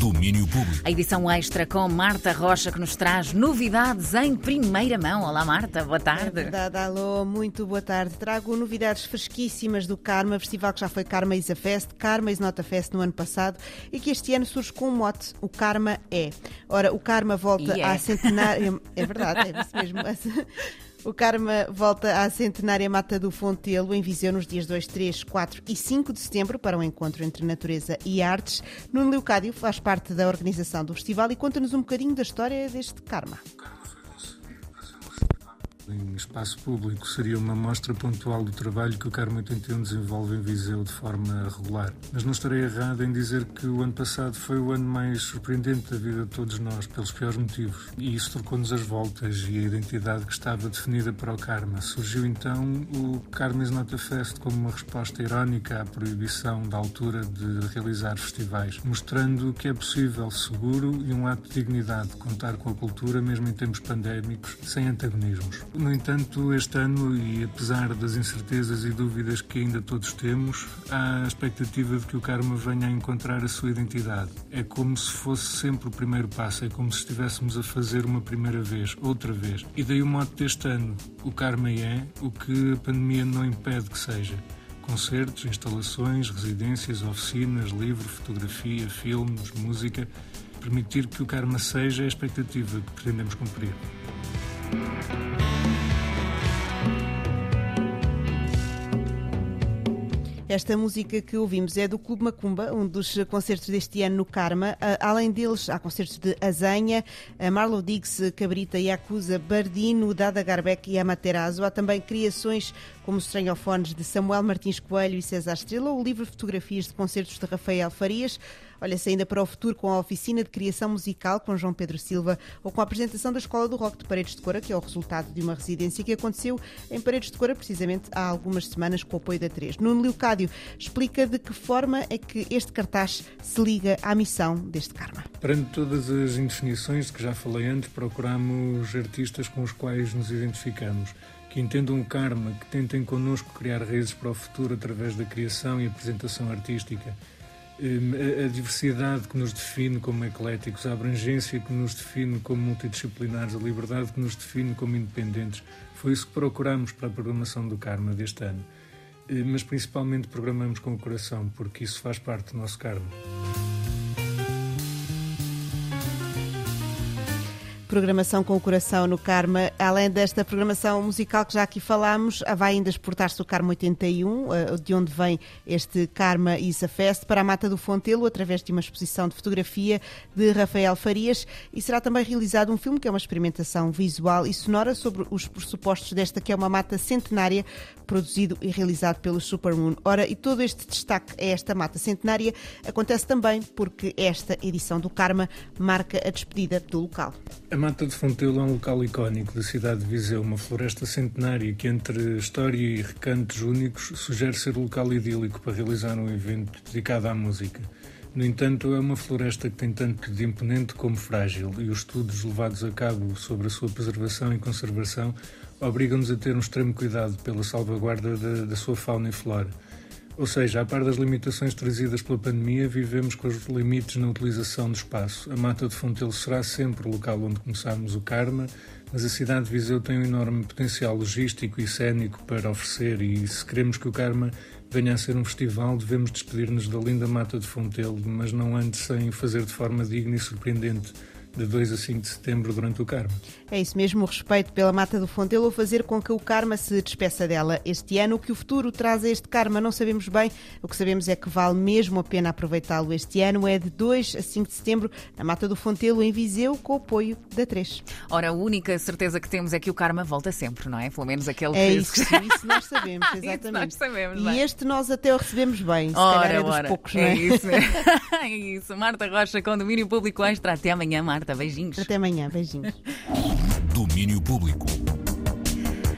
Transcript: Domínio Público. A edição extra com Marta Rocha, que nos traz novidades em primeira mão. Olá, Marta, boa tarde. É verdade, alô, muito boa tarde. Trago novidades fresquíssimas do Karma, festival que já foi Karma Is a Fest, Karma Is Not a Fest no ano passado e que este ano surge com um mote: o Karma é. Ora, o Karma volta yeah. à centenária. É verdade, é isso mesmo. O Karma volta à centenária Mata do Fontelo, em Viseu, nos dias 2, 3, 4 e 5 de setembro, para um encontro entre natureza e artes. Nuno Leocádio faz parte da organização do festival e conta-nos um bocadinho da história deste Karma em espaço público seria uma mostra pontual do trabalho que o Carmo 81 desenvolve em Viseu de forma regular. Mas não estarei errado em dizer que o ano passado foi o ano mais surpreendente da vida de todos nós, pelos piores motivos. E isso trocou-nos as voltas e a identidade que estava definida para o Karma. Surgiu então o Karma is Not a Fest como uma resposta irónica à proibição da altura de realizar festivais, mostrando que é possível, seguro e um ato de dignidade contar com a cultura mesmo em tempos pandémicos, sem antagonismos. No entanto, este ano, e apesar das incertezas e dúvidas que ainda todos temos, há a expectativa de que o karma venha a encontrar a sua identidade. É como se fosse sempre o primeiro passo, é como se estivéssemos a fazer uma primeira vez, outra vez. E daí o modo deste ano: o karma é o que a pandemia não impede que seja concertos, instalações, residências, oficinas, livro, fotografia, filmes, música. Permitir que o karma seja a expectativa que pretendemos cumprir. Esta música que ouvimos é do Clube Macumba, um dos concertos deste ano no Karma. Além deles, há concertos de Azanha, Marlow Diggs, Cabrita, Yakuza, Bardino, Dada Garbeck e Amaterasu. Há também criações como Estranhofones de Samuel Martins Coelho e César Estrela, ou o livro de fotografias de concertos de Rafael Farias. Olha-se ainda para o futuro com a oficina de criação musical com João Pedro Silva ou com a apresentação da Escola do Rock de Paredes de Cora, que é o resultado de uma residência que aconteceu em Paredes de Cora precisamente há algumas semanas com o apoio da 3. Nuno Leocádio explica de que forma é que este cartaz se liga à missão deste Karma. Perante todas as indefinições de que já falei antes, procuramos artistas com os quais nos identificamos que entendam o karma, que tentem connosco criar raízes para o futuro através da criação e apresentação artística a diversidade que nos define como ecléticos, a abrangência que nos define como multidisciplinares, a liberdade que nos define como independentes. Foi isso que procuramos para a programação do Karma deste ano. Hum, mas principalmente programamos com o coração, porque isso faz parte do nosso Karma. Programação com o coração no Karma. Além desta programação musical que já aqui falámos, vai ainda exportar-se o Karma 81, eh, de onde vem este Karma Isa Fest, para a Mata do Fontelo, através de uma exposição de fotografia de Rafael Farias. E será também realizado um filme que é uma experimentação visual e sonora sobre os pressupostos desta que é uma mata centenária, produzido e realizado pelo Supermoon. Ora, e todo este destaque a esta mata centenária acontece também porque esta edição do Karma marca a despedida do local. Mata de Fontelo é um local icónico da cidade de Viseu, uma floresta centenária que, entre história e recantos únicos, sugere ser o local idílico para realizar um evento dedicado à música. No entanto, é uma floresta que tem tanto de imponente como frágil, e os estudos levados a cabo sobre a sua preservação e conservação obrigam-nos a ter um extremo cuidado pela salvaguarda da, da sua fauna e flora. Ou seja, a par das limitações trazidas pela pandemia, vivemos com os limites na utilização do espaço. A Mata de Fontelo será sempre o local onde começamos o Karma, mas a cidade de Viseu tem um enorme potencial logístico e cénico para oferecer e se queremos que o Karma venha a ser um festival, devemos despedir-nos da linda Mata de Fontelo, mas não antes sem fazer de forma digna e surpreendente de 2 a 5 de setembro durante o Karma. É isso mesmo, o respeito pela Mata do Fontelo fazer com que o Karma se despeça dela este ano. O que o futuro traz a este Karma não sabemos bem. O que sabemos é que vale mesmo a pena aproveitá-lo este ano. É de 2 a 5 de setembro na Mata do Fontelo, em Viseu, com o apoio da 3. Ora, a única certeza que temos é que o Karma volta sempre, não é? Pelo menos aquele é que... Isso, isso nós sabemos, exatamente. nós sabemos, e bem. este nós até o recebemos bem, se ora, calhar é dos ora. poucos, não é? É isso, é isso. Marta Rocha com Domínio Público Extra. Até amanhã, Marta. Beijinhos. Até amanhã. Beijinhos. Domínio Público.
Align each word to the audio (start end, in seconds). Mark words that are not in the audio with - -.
Domínio 0.00 0.46
Público. 0.46 0.80
A 0.82 0.90
edição 0.90 1.30
extra 1.30 1.66
com 1.66 1.86
Marta 1.86 2.32
Rocha, 2.32 2.72
que 2.72 2.80
nos 2.80 2.96
traz 2.96 3.34
novidades 3.34 4.14
em 4.14 4.34
primeira 4.34 4.96
mão. 4.96 5.24
Olá, 5.24 5.44
Marta, 5.44 5.84
boa 5.84 6.00
tarde. 6.00 6.28
É 6.28 6.30
verdade, 6.30 6.74
alô, 6.78 7.22
muito 7.26 7.66
boa 7.66 7.82
tarde. 7.82 8.14
Trago 8.14 8.56
novidades 8.56 9.04
fresquíssimas 9.04 9.86
do 9.86 9.98
Karma, 9.98 10.38
festival 10.38 10.72
que 10.72 10.80
já 10.80 10.88
foi 10.88 11.04
Karma 11.04 11.36
Is 11.36 11.50
a 11.50 11.54
Fest, 11.54 11.90
Karma 11.98 12.32
Is 12.32 12.38
Not 12.38 12.58
a 12.58 12.64
Fest 12.64 12.94
no 12.94 13.02
ano 13.02 13.12
passado 13.12 13.58
e 13.92 14.00
que 14.00 14.10
este 14.10 14.34
ano 14.34 14.46
surge 14.46 14.72
com 14.72 14.88
um 14.88 14.96
mote: 14.96 15.34
o 15.38 15.50
Karma 15.50 15.98
é. 16.10 16.30
Ora, 16.66 16.94
o 16.94 16.98
Karma 16.98 17.36
volta 17.36 17.74
yeah. 17.74 17.92
à 17.92 17.98
centenária. 17.98 18.80
É 18.96 19.04
verdade, 19.04 19.52
é 19.52 19.60
isso 19.60 19.76
mesmo. 19.76 19.98
O 21.02 21.14
Karma 21.14 21.66
volta 21.70 22.22
à 22.22 22.28
centenária 22.28 22.88
Mata 22.88 23.18
do 23.18 23.30
Fontelo, 23.30 23.94
em 23.94 24.02
Viseu, 24.02 24.32
nos 24.32 24.46
dias 24.46 24.66
2, 24.66 24.86
3, 24.86 25.24
4 25.24 25.62
e 25.66 25.74
5 25.74 26.12
de 26.12 26.20
setembro, 26.20 26.58
para 26.58 26.76
um 26.76 26.82
encontro 26.82 27.24
entre 27.24 27.44
natureza 27.44 27.98
e 28.04 28.20
artes. 28.20 28.62
Nuno 28.92 29.10
Leocádio 29.10 29.52
faz 29.52 29.80
parte 29.80 30.12
da 30.12 30.28
organização 30.28 30.84
do 30.84 30.92
festival 30.92 31.30
e 31.32 31.36
conta-nos 31.36 31.72
um 31.72 31.78
bocadinho 31.78 32.14
da 32.14 32.22
história 32.22 32.68
deste 32.68 33.00
Karma 33.02 33.38
em 35.92 36.14
espaço 36.14 36.58
público 36.60 37.06
seria 37.06 37.38
uma 37.38 37.54
mostra 37.54 37.92
pontual 37.94 38.42
do 38.44 38.52
trabalho 38.52 38.98
que 38.98 39.08
o 39.08 39.10
Carmo 39.10 39.36
81 39.38 39.82
desenvolve 39.82 40.36
em 40.36 40.40
Viseu 40.40 40.82
de 40.84 40.92
forma 40.92 41.48
regular. 41.48 41.92
Mas 42.12 42.24
não 42.24 42.32
estarei 42.32 42.62
errado 42.62 43.02
em 43.02 43.12
dizer 43.12 43.44
que 43.44 43.66
o 43.66 43.82
ano 43.82 43.92
passado 43.92 44.34
foi 44.34 44.58
o 44.58 44.72
ano 44.72 44.84
mais 44.84 45.22
surpreendente 45.22 45.90
da 45.90 45.98
vida 45.98 46.24
de 46.24 46.30
todos 46.30 46.58
nós, 46.58 46.86
pelos 46.86 47.12
piores 47.12 47.36
motivos. 47.36 47.88
E 47.98 48.14
isso 48.14 48.30
trocou-nos 48.32 48.72
as 48.72 48.82
voltas 48.82 49.46
e 49.48 49.58
a 49.58 49.62
identidade 49.62 50.26
que 50.26 50.32
estava 50.32 50.68
definida 50.68 51.12
para 51.12 51.32
o 51.32 51.36
Karma. 51.36 51.80
Surgiu 51.80 52.24
então 52.24 52.64
o 52.94 53.20
Karma 53.30 53.62
is 53.62 53.70
Not 53.70 53.94
a 53.94 53.98
Fest 53.98 54.38
como 54.38 54.56
uma 54.56 54.70
resposta 54.70 55.22
irónica 55.22 55.82
à 55.82 55.84
proibição 55.84 56.62
da 56.68 56.76
altura 56.76 57.22
de 57.22 57.66
realizar 57.74 58.16
festivais, 58.16 58.78
mostrando 58.84 59.52
que 59.52 59.68
é 59.68 59.74
possível, 59.74 60.30
seguro 60.30 61.02
e 61.04 61.12
um 61.12 61.26
ato 61.26 61.48
de 61.48 61.54
dignidade 61.54 62.16
contar 62.16 62.56
com 62.56 62.70
a 62.70 62.74
cultura 62.74 63.20
mesmo 63.20 63.48
em 63.48 63.52
tempos 63.52 63.80
pandémicos, 63.80 64.56
sem 64.62 64.88
antagonismos. 64.88 65.62
No 65.80 65.90
entanto, 65.90 66.52
este 66.52 66.76
ano, 66.76 67.16
e 67.16 67.42
apesar 67.42 67.94
das 67.94 68.14
incertezas 68.14 68.84
e 68.84 68.90
dúvidas 68.90 69.40
que 69.40 69.60
ainda 69.60 69.80
todos 69.80 70.12
temos, 70.12 70.68
há 70.90 71.22
a 71.24 71.26
expectativa 71.26 71.96
de 71.96 72.04
que 72.04 72.18
o 72.18 72.20
karma 72.20 72.54
venha 72.54 72.86
a 72.86 72.90
encontrar 72.90 73.42
a 73.42 73.48
sua 73.48 73.70
identidade. 73.70 74.30
É 74.50 74.62
como 74.62 74.94
se 74.94 75.10
fosse 75.10 75.56
sempre 75.56 75.88
o 75.88 75.90
primeiro 75.90 76.28
passo, 76.28 76.66
é 76.66 76.68
como 76.68 76.92
se 76.92 76.98
estivéssemos 76.98 77.56
a 77.56 77.62
fazer 77.62 78.04
uma 78.04 78.20
primeira 78.20 78.60
vez, 78.60 78.94
outra 79.00 79.32
vez. 79.32 79.64
E 79.74 79.82
daí 79.82 80.02
o 80.02 80.06
modo 80.06 80.30
deste 80.36 80.68
ano: 80.68 80.94
o 81.24 81.32
karma 81.32 81.70
é 81.70 82.06
o 82.20 82.30
que 82.30 82.74
a 82.74 82.76
pandemia 82.76 83.24
não 83.24 83.42
impede 83.46 83.88
que 83.88 83.98
seja 83.98 84.36
concertos, 84.82 85.46
instalações, 85.46 86.28
residências, 86.28 87.02
oficinas, 87.02 87.70
livro, 87.70 88.06
fotografia, 88.06 88.86
filmes, 88.90 89.50
música. 89.52 90.06
Permitir 90.60 91.06
que 91.06 91.22
o 91.22 91.26
karma 91.26 91.58
seja 91.58 92.02
a 92.02 92.06
expectativa 92.06 92.82
que 92.82 92.90
pretendemos 92.92 93.32
cumprir. 93.32 93.72
Esta 100.50 100.76
música 100.76 101.22
que 101.22 101.36
ouvimos 101.36 101.76
é 101.76 101.86
do 101.86 101.96
Clube 101.96 102.24
Macumba, 102.24 102.74
um 102.74 102.84
dos 102.84 103.16
concertos 103.30 103.68
deste 103.68 104.02
ano 104.02 104.16
no 104.16 104.24
Karma. 104.24 104.76
Além 104.98 105.30
deles, 105.30 105.70
há 105.70 105.78
concertos 105.78 106.18
de 106.18 106.36
Azanha, 106.40 107.04
Marlow 107.52 107.80
Diggs, 107.80 108.32
Cabrita, 108.32 108.76
Yakuza, 108.76 109.38
Bardino, 109.38 110.12
Dada 110.12 110.42
Garbeck 110.42 110.90
e 110.90 110.98
Amaterasu. 110.98 111.62
Há 111.62 111.70
também 111.70 112.00
criações 112.00 112.74
como 113.06 113.18
Estranhofones 113.18 113.94
de 113.94 114.02
Samuel 114.02 114.42
Martins 114.42 114.80
Coelho 114.80 115.16
e 115.16 115.22
César 115.22 115.52
Estrela, 115.52 115.90
ou 115.90 116.00
o 116.00 116.02
livro 116.02 116.24
de 116.24 116.32
fotografias 116.32 116.86
de 116.86 116.94
concertos 116.94 117.38
de 117.38 117.46
Rafael 117.46 117.88
Farias. 117.88 118.40
Olha-se 118.80 119.10
ainda 119.10 119.26
para 119.26 119.42
o 119.42 119.46
futuro 119.46 119.74
com 119.74 119.90
a 119.90 119.98
oficina 119.98 120.42
de 120.42 120.50
criação 120.50 120.88
musical 120.88 121.40
com 121.40 121.56
João 121.56 121.72
Pedro 121.72 121.98
Silva 121.98 122.38
ou 122.62 122.72
com 122.72 122.80
a 122.80 122.84
apresentação 122.84 123.32
da 123.32 123.38
Escola 123.38 123.68
do 123.68 123.76
Rock 123.76 123.98
de 123.98 124.04
Paredes 124.04 124.34
de 124.34 124.42
Cora, 124.42 124.60
que 124.60 124.72
é 124.72 124.76
o 124.76 124.80
resultado 124.80 125.32
de 125.32 125.40
uma 125.40 125.54
residência 125.54 126.02
que 126.02 126.12
aconteceu 126.12 126.58
em 126.90 127.00
Paredes 127.00 127.30
de 127.30 127.38
Cora 127.38 127.54
precisamente 127.54 128.08
há 128.12 128.26
algumas 128.26 128.66
semanas 128.66 129.02
com 129.02 129.16
o 129.16 129.18
apoio 129.18 129.38
da 129.38 129.48
3. 129.48 129.78
Nuno 129.78 130.02
Leocádio 130.02 130.48
explica 130.78 131.26
de 131.26 131.38
que 131.38 131.52
forma 131.52 132.04
é 132.08 132.16
que 132.16 132.46
este 132.50 132.72
cartaz 132.72 133.24
se 133.42 133.60
liga 133.60 133.96
à 134.02 134.14
missão 134.14 134.54
deste 134.56 134.94
Karma. 134.94 135.24
Perante 135.40 135.70
todas 135.70 136.10
as 136.10 136.36
indefinições 136.36 137.06
de 137.06 137.12
que 137.12 137.22
já 137.22 137.34
falei 137.34 137.66
antes, 137.66 137.88
procuramos 137.90 138.94
artistas 138.94 139.48
com 139.48 139.62
os 139.62 139.72
quais 139.72 140.14
nos 140.14 140.30
identificamos 140.30 141.10
que 141.50 141.60
entendam 141.60 142.00
o 142.00 142.04
karma, 142.04 142.52
que 142.52 142.66
tentem 142.66 143.04
connosco 143.04 143.52
criar 143.52 143.82
raízes 143.82 144.14
para 144.14 144.30
o 144.30 144.34
futuro 144.34 144.74
através 144.74 145.16
da 145.16 145.24
criação 145.24 145.80
e 145.80 145.86
apresentação 145.88 146.48
artística 146.48 147.12
a 148.44 148.48
diversidade 148.48 149.26
que 149.26 149.38
nos 149.38 149.52
define 149.52 150.00
como 150.00 150.24
ecléticos, 150.24 150.84
a 150.84 150.92
abrangência 150.92 151.58
que 151.58 151.72
nos 151.72 151.94
define 151.94 152.38
como 152.40 152.60
multidisciplinares, 152.60 153.54
a 153.54 153.58
liberdade 153.58 154.12
que 154.12 154.20
nos 154.20 154.36
define 154.36 154.74
como 154.74 154.96
independentes. 154.96 155.62
Foi 155.94 156.12
isso 156.12 156.26
que 156.26 156.32
procuramos 156.34 156.92
para 156.92 157.08
a 157.08 157.10
programação 157.10 157.66
do 157.66 157.78
Karma 157.78 158.12
deste 158.12 158.44
ano. 158.44 158.64
Hum, 159.30 159.44
mas 159.46 159.62
principalmente 159.62 160.28
programamos 160.28 160.78
com 160.78 160.94
o 160.94 160.98
coração, 160.98 161.50
porque 161.56 161.84
isso 161.84 162.00
faz 162.00 162.18
parte 162.18 162.52
do 162.52 162.58
nosso 162.58 162.78
Karma. 162.78 163.06
Programação 167.90 168.44
com 168.44 168.54
o 168.54 168.60
coração 168.60 169.08
no 169.08 169.18
Karma. 169.18 169.72
Além 169.76 170.08
desta 170.08 170.44
programação 170.44 171.02
musical 171.02 171.44
que 171.44 171.54
já 171.54 171.64
aqui 171.64 171.80
falámos, 171.80 172.40
vai 172.56 172.74
ainda 172.74 172.88
exportar-se 172.88 173.42
o 173.42 173.44
Karma 173.44 173.70
81, 173.70 174.54
eh, 174.54 174.76
de 174.80 174.94
onde 174.94 175.12
vem 175.12 175.40
este 175.66 176.06
Karma 176.06 176.56
Isa 176.56 176.86
Fest, 176.86 177.24
para 177.24 177.40
a 177.40 177.44
Mata 177.44 177.68
do 177.68 177.76
Fontelo, 177.76 178.24
através 178.26 178.62
de 178.62 178.70
uma 178.70 178.80
exposição 178.80 179.28
de 179.28 179.34
fotografia 179.34 180.00
de 180.36 180.52
Rafael 180.52 180.94
Farias. 180.94 181.48
E 181.72 181.82
será 181.82 182.00
também 182.00 182.22
realizado 182.22 182.72
um 182.72 182.76
filme 182.76 183.00
que 183.00 183.08
é 183.08 183.10
uma 183.10 183.18
experimentação 183.18 183.90
visual 183.90 184.46
e 184.46 184.54
sonora 184.54 184.94
sobre 184.94 185.26
os 185.28 185.48
pressupostos 185.48 186.12
desta 186.12 186.40
que 186.40 186.52
é 186.52 186.54
uma 186.54 186.68
mata 186.68 186.96
centenária, 186.96 187.66
produzido 188.06 188.56
e 188.60 188.68
realizado 188.68 189.18
pelo 189.18 189.40
Supermoon. 189.40 189.96
Ora, 190.04 190.28
e 190.28 190.36
todo 190.36 190.62
este 190.62 190.86
destaque 190.86 191.34
a 191.42 191.44
esta 191.44 191.74
mata 191.74 191.98
centenária 191.98 192.54
acontece 192.86 193.26
também 193.26 193.60
porque 193.62 194.14
esta 194.16 194.56
edição 194.62 195.00
do 195.00 195.10
Karma 195.10 195.48
marca 195.76 196.20
a 196.24 196.30
despedida 196.30 196.78
do 196.78 197.00
local. 197.00 197.34
Mata 197.80 198.06
de 198.06 198.14
Fontelo 198.14 198.60
é 198.60 198.62
um 198.62 198.72
local 198.72 199.02
icónico 199.02 199.54
da 199.54 199.62
cidade 199.62 200.00
de 200.00 200.04
Viseu, 200.04 200.42
uma 200.42 200.58
floresta 200.58 201.06
centenária 201.06 201.72
que, 201.72 201.88
entre 201.88 202.36
história 202.36 202.76
e 202.76 203.00
recantos 203.00 203.62
únicos, 203.62 204.12
sugere 204.16 204.52
ser 204.52 204.76
o 204.76 204.82
local 204.82 205.10
idílico 205.14 205.62
para 205.62 205.72
realizar 205.72 206.18
um 206.18 206.28
evento 206.28 206.78
dedicado 206.84 207.26
à 207.26 207.34
música. 207.34 207.80
No 208.34 208.44
entanto, 208.44 208.92
é 208.92 209.00
uma 209.00 209.16
floresta 209.16 209.70
que 209.70 209.76
tem 209.76 209.94
tanto 209.94 210.30
de 210.30 210.44
imponente 210.44 210.92
como 210.92 211.16
frágil, 211.16 211.72
e 211.78 211.88
os 211.88 212.00
estudos 212.00 212.44
levados 212.44 212.84
a 212.84 212.90
cabo 212.90 213.34
sobre 213.34 213.68
a 213.68 213.70
sua 213.70 213.88
preservação 213.88 214.52
e 214.52 214.58
conservação 214.58 215.34
obrigam-nos 215.80 216.30
a 216.30 216.36
ter 216.36 216.54
um 216.54 216.60
extremo 216.60 216.92
cuidado 216.92 217.34
pela 217.42 217.64
salvaguarda 217.64 218.36
da, 218.36 218.66
da 218.66 218.76
sua 218.76 218.94
fauna 218.94 219.30
e 219.30 219.32
flora. 219.32 219.70
Ou 220.40 220.46
seja, 220.46 220.80
a 220.80 220.86
par 220.86 221.04
das 221.04 221.16
limitações 221.16 221.74
trazidas 221.74 222.22
pela 222.22 222.38
pandemia, 222.38 222.88
vivemos 222.88 223.34
com 223.34 223.46
os 223.46 223.66
limites 223.66 224.16
na 224.16 224.30
utilização 224.30 224.90
do 224.90 224.94
espaço. 224.94 225.52
A 225.52 225.54
Mata 225.54 225.86
de 225.86 225.94
Fontelo 225.94 226.32
será 226.32 226.62
sempre 226.62 227.06
o 227.06 227.12
local 227.12 227.42
onde 227.42 227.60
começamos 227.60 228.14
o 228.14 228.22
Karma, 228.22 228.66
mas 229.12 229.22
a 229.22 229.28
cidade 229.28 229.66
de 229.66 229.70
Viseu 229.70 230.00
tem 230.00 230.16
um 230.16 230.22
enorme 230.22 230.64
potencial 230.64 231.14
logístico 231.14 231.78
e 231.78 231.86
cénico 231.86 232.42
para 232.44 232.70
oferecer 232.70 233.20
e 233.20 233.46
se 233.46 233.62
queremos 233.66 233.98
que 233.98 234.08
o 234.08 234.12
Karma 234.12 234.50
venha 234.90 235.12
a 235.12 235.18
ser 235.18 235.36
um 235.36 235.44
festival, 235.44 235.98
devemos 235.98 236.30
despedir-nos 236.30 236.88
da 236.88 236.98
linda 236.98 237.28
Mata 237.28 237.58
de 237.58 237.66
Fontelo, 237.66 238.18
mas 238.24 238.50
não 238.50 238.74
antes 238.74 239.00
sem 239.00 239.30
fazer 239.30 239.66
de 239.66 239.72
forma 239.74 240.06
digna 240.06 240.36
e 240.36 240.38
surpreendente 240.38 241.12
de 241.56 241.66
2 241.66 241.92
a 241.92 241.96
5 241.96 242.20
de 242.20 242.28
setembro 242.28 242.72
durante 242.72 243.02
o 243.02 243.06
Karma. 243.06 243.30
É 243.70 243.80
isso 243.80 243.96
mesmo, 243.96 244.22
o 244.22 244.26
respeito 244.26 244.72
pela 244.72 244.92
Mata 244.92 245.18
do 245.20 245.26
Fontelo 245.26 245.70
fazer 245.70 246.02
com 246.02 246.20
que 246.20 246.32
o 246.32 246.38
Karma 246.38 246.76
se 246.76 247.00
despeça 247.02 247.46
dela 247.46 247.80
este 247.84 248.18
ano. 248.18 248.36
O 248.36 248.38
que 248.38 248.50
o 248.50 248.54
futuro 248.54 248.90
traz 248.90 249.24
a 249.24 249.28
este 249.28 249.48
Karma 249.48 249.80
não 249.80 249.92
sabemos 249.92 250.28
bem. 250.28 250.50
O 250.82 250.88
que 250.88 250.96
sabemos 250.96 251.28
é 251.28 251.36
que 251.36 251.48
vale 251.48 251.74
mesmo 251.78 252.18
a 252.20 252.24
pena 252.24 252.50
aproveitá-lo 252.50 253.12
este 253.12 253.40
ano. 253.40 253.66
É 253.68 253.78
de 253.78 253.90
2 253.90 254.36
a 254.36 254.42
5 254.42 254.68
de 254.68 254.74
setembro 254.74 255.10
na 255.36 255.44
Mata 255.44 255.68
do 255.68 255.76
Fontelo, 255.76 256.22
em 256.22 256.32
Viseu, 256.32 256.76
com 256.76 256.94
o 256.94 256.96
apoio 256.96 257.36
da 257.54 257.64
3. 257.66 258.02
Ora, 258.30 258.48
a 258.48 258.52
única 258.52 258.98
certeza 258.98 259.38
que 259.40 259.48
temos 259.48 259.72
é 259.72 259.78
que 259.80 259.90
o 259.90 259.94
Karma 259.94 260.24
volta 260.24 260.50
sempre, 260.52 260.88
não 260.88 260.98
é? 260.98 261.10
Pelo 261.10 261.26
menos 261.26 261.48
aquele 261.48 261.76
é 261.76 261.90
que... 261.90 261.96
Isso, 261.98 262.20
isso 262.22 262.66
nós 262.66 262.84
sabemos, 262.90 263.28
exatamente. 263.34 263.72
nós 263.72 263.94
sabemos, 263.94 264.40
e 264.40 264.44
bem. 264.44 264.60
este 264.60 264.84
nós 264.84 265.10
até 265.10 265.32
o 265.34 265.36
recebemos 265.36 265.80
bem, 265.80 266.10
se 266.10 266.16
ora, 266.16 266.40
calhar 266.40 266.54
é 266.56 266.62
dos 266.62 266.74
ora. 266.74 266.88
poucos, 266.88 267.14
não 267.14 267.22
é? 267.22 267.30
É 267.30 267.34
isso, 267.34 267.66
é 268.42 268.48
isso. 268.48 268.96
Marta 268.96 269.26
Rocha 269.28 269.62
com 269.62 269.76
Domínio 269.78 270.06
Público 270.08 270.44
Extra. 270.44 270.72
Até 270.72 270.90
amanhã, 270.90 271.22
Marta. 271.40 271.54
Beijinhos. 271.54 271.98
Até 271.98 272.16
amanhã. 272.16 272.48
Beijinhos. 272.50 272.92
Domínio 273.94 274.40
Público. 274.42 274.86